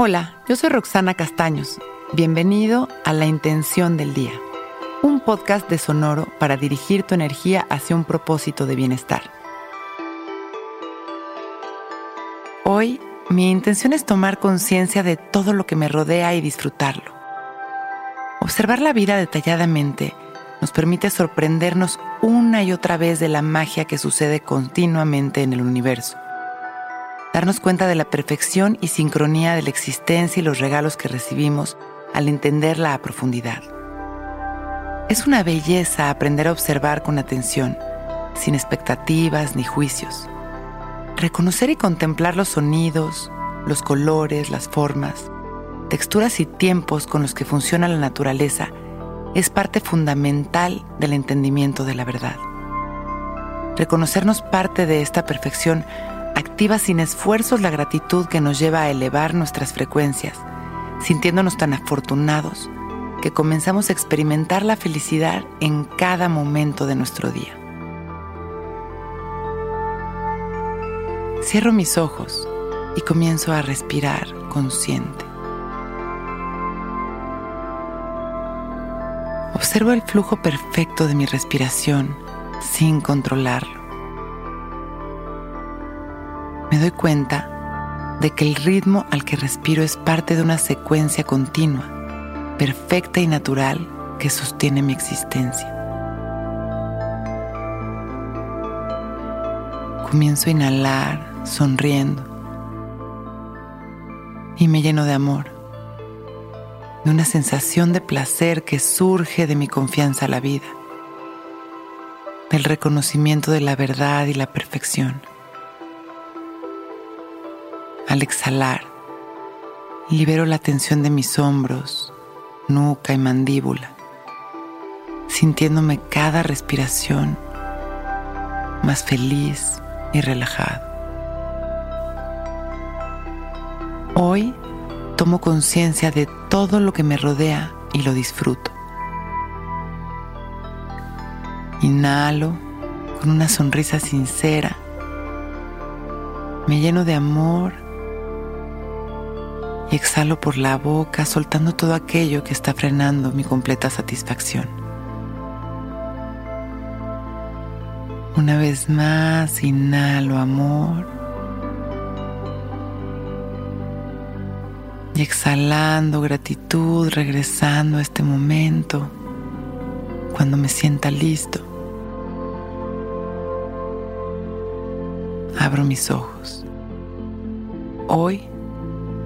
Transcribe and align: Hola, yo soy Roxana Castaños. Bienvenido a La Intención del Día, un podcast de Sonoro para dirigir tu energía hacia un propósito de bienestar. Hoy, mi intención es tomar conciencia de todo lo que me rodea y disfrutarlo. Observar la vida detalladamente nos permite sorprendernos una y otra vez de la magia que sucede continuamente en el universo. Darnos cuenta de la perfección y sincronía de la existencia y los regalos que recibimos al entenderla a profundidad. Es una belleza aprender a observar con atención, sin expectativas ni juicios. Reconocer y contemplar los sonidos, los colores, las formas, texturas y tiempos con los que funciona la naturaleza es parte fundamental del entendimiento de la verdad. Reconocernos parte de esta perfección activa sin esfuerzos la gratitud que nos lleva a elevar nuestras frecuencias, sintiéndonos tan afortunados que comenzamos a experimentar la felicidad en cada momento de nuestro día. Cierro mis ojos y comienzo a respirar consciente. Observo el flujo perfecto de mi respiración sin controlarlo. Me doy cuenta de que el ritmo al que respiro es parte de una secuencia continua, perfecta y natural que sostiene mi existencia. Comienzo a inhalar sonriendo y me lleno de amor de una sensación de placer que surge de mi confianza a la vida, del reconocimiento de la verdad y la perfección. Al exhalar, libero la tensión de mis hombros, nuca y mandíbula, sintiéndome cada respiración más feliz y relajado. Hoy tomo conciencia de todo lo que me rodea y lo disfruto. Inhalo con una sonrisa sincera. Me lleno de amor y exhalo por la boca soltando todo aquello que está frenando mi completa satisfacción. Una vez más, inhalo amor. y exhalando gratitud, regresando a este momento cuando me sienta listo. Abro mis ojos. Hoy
Hola, 0.00 0.36
yo 0.48 0.54
soy 0.54 0.70
Roxana 0.70 1.14
Castaños. 1.14 1.80
Bienvenido 2.12 2.86
a 3.04 3.12
La 3.12 3.26
Intención 3.26 3.96
del 3.96 4.14
Día, 4.14 4.30
un 5.02 5.18
podcast 5.18 5.68
de 5.68 5.76
Sonoro 5.76 6.28
para 6.38 6.56
dirigir 6.56 7.02
tu 7.02 7.16
energía 7.16 7.66
hacia 7.68 7.96
un 7.96 8.04
propósito 8.04 8.64
de 8.64 8.76
bienestar. 8.76 9.22
Hoy, 12.64 13.00
mi 13.28 13.50
intención 13.50 13.92
es 13.92 14.06
tomar 14.06 14.38
conciencia 14.38 15.02
de 15.02 15.16
todo 15.16 15.52
lo 15.52 15.66
que 15.66 15.74
me 15.74 15.88
rodea 15.88 16.32
y 16.36 16.40
disfrutarlo. 16.40 17.12
Observar 18.40 18.80
la 18.80 18.92
vida 18.92 19.16
detalladamente 19.16 20.14
nos 20.60 20.70
permite 20.70 21.10
sorprendernos 21.10 21.98
una 22.22 22.62
y 22.62 22.70
otra 22.70 22.98
vez 22.98 23.18
de 23.18 23.28
la 23.28 23.42
magia 23.42 23.84
que 23.84 23.98
sucede 23.98 24.38
continuamente 24.38 25.42
en 25.42 25.54
el 25.54 25.60
universo. 25.60 26.16
Darnos 27.38 27.60
cuenta 27.60 27.86
de 27.86 27.94
la 27.94 28.10
perfección 28.10 28.78
y 28.80 28.88
sincronía 28.88 29.54
de 29.54 29.62
la 29.62 29.68
existencia 29.68 30.40
y 30.40 30.42
los 30.42 30.58
regalos 30.58 30.96
que 30.96 31.06
recibimos 31.06 31.76
al 32.12 32.26
entenderla 32.26 32.94
a 32.94 33.00
profundidad. 33.00 33.62
Es 35.08 35.24
una 35.24 35.44
belleza 35.44 36.10
aprender 36.10 36.48
a 36.48 36.50
observar 36.50 37.04
con 37.04 37.16
atención, 37.16 37.78
sin 38.34 38.56
expectativas 38.56 39.54
ni 39.54 39.62
juicios. 39.62 40.28
Reconocer 41.16 41.70
y 41.70 41.76
contemplar 41.76 42.34
los 42.34 42.48
sonidos, 42.48 43.30
los 43.68 43.82
colores, 43.82 44.50
las 44.50 44.68
formas, 44.68 45.30
texturas 45.90 46.40
y 46.40 46.44
tiempos 46.44 47.06
con 47.06 47.22
los 47.22 47.34
que 47.34 47.44
funciona 47.44 47.86
la 47.86 47.98
naturaleza 47.98 48.70
es 49.36 49.48
parte 49.48 49.78
fundamental 49.78 50.84
del 50.98 51.12
entendimiento 51.12 51.84
de 51.84 51.94
la 51.94 52.04
verdad. 52.04 52.34
Reconocernos 53.76 54.42
parte 54.42 54.86
de 54.86 55.02
esta 55.02 55.24
perfección 55.24 55.84
activa 56.58 56.80
sin 56.80 56.98
esfuerzos 56.98 57.60
la 57.60 57.70
gratitud 57.70 58.26
que 58.26 58.40
nos 58.40 58.58
lleva 58.58 58.82
a 58.82 58.90
elevar 58.90 59.32
nuestras 59.32 59.72
frecuencias, 59.72 60.36
sintiéndonos 61.00 61.56
tan 61.56 61.72
afortunados 61.72 62.68
que 63.22 63.30
comenzamos 63.30 63.88
a 63.88 63.92
experimentar 63.92 64.64
la 64.64 64.74
felicidad 64.74 65.44
en 65.60 65.84
cada 65.84 66.28
momento 66.28 66.88
de 66.88 66.96
nuestro 66.96 67.30
día. 67.30 67.56
Cierro 71.44 71.72
mis 71.72 71.96
ojos 71.96 72.48
y 72.96 73.02
comienzo 73.02 73.52
a 73.52 73.62
respirar 73.62 74.26
consciente. 74.48 75.24
Observo 79.54 79.92
el 79.92 80.02
flujo 80.02 80.42
perfecto 80.42 81.06
de 81.06 81.14
mi 81.14 81.24
respiración 81.24 82.16
sin 82.60 83.00
controlarlo. 83.00 83.77
Me 86.70 86.78
doy 86.78 86.90
cuenta 86.90 88.18
de 88.20 88.30
que 88.30 88.46
el 88.46 88.54
ritmo 88.54 89.06
al 89.10 89.24
que 89.24 89.36
respiro 89.36 89.82
es 89.82 89.96
parte 89.96 90.36
de 90.36 90.42
una 90.42 90.58
secuencia 90.58 91.24
continua, 91.24 92.56
perfecta 92.58 93.20
y 93.20 93.26
natural 93.26 93.88
que 94.18 94.28
sostiene 94.28 94.82
mi 94.82 94.92
existencia. 94.92 95.74
Comienzo 100.10 100.48
a 100.48 100.50
inhalar 100.50 101.32
sonriendo 101.44 102.24
y 104.56 104.68
me 104.68 104.82
lleno 104.82 105.04
de 105.04 105.12
amor 105.12 105.58
de 107.04 107.10
una 107.10 107.24
sensación 107.24 107.92
de 107.92 108.00
placer 108.00 108.64
que 108.64 108.78
surge 108.78 109.46
de 109.46 109.54
mi 109.54 109.68
confianza 109.68 110.26
a 110.26 110.28
la 110.28 110.40
vida, 110.40 110.66
del 112.50 112.64
reconocimiento 112.64 113.50
de 113.50 113.60
la 113.60 113.76
verdad 113.76 114.26
y 114.26 114.34
la 114.34 114.52
perfección. 114.52 115.22
Al 118.08 118.22
exhalar, 118.22 118.84
libero 120.08 120.46
la 120.46 120.58
tensión 120.58 121.02
de 121.02 121.10
mis 121.10 121.38
hombros, 121.38 122.10
nuca 122.66 123.12
y 123.12 123.18
mandíbula, 123.18 123.90
sintiéndome 125.26 126.00
cada 126.08 126.42
respiración 126.42 127.36
más 128.82 129.04
feliz 129.04 129.82
y 130.14 130.22
relajado. 130.22 130.80
Hoy 134.14 134.54
tomo 135.16 135.38
conciencia 135.38 136.10
de 136.10 136.26
todo 136.48 136.80
lo 136.80 136.94
que 136.94 137.02
me 137.02 137.18
rodea 137.18 137.74
y 137.92 138.00
lo 138.00 138.14
disfruto. 138.14 138.70
Inhalo 141.82 142.58
con 143.20 143.28
una 143.32 143.50
sonrisa 143.50 144.00
sincera. 144.00 144.78
Me 146.66 146.80
lleno 146.80 147.04
de 147.04 147.12
amor 147.12 147.87
y 149.90 149.96
exhalo 149.96 150.40
por 150.40 150.56
la 150.56 150.76
boca 150.76 151.24
soltando 151.24 151.74
todo 151.74 151.94
aquello 151.94 152.44
que 152.44 152.52
está 152.52 152.74
frenando 152.74 153.32
mi 153.32 153.44
completa 153.44 153.90
satisfacción. 153.90 154.68
Una 158.36 158.56
vez 158.56 158.88
más, 158.88 159.62
inhalo 159.62 160.38
amor. 160.38 161.18
y 165.18 165.22
exhalando 165.22 166.20
gratitud, 166.20 167.10
regresando 167.10 167.98
a 167.98 168.02
este 168.02 168.22
momento 168.22 169.10
cuando 170.32 170.56
me 170.56 170.68
sienta 170.68 171.10
listo. 171.10 171.58
Abro 175.58 175.82
mis 175.82 176.08
ojos. 176.12 176.64
Hoy 178.06 178.44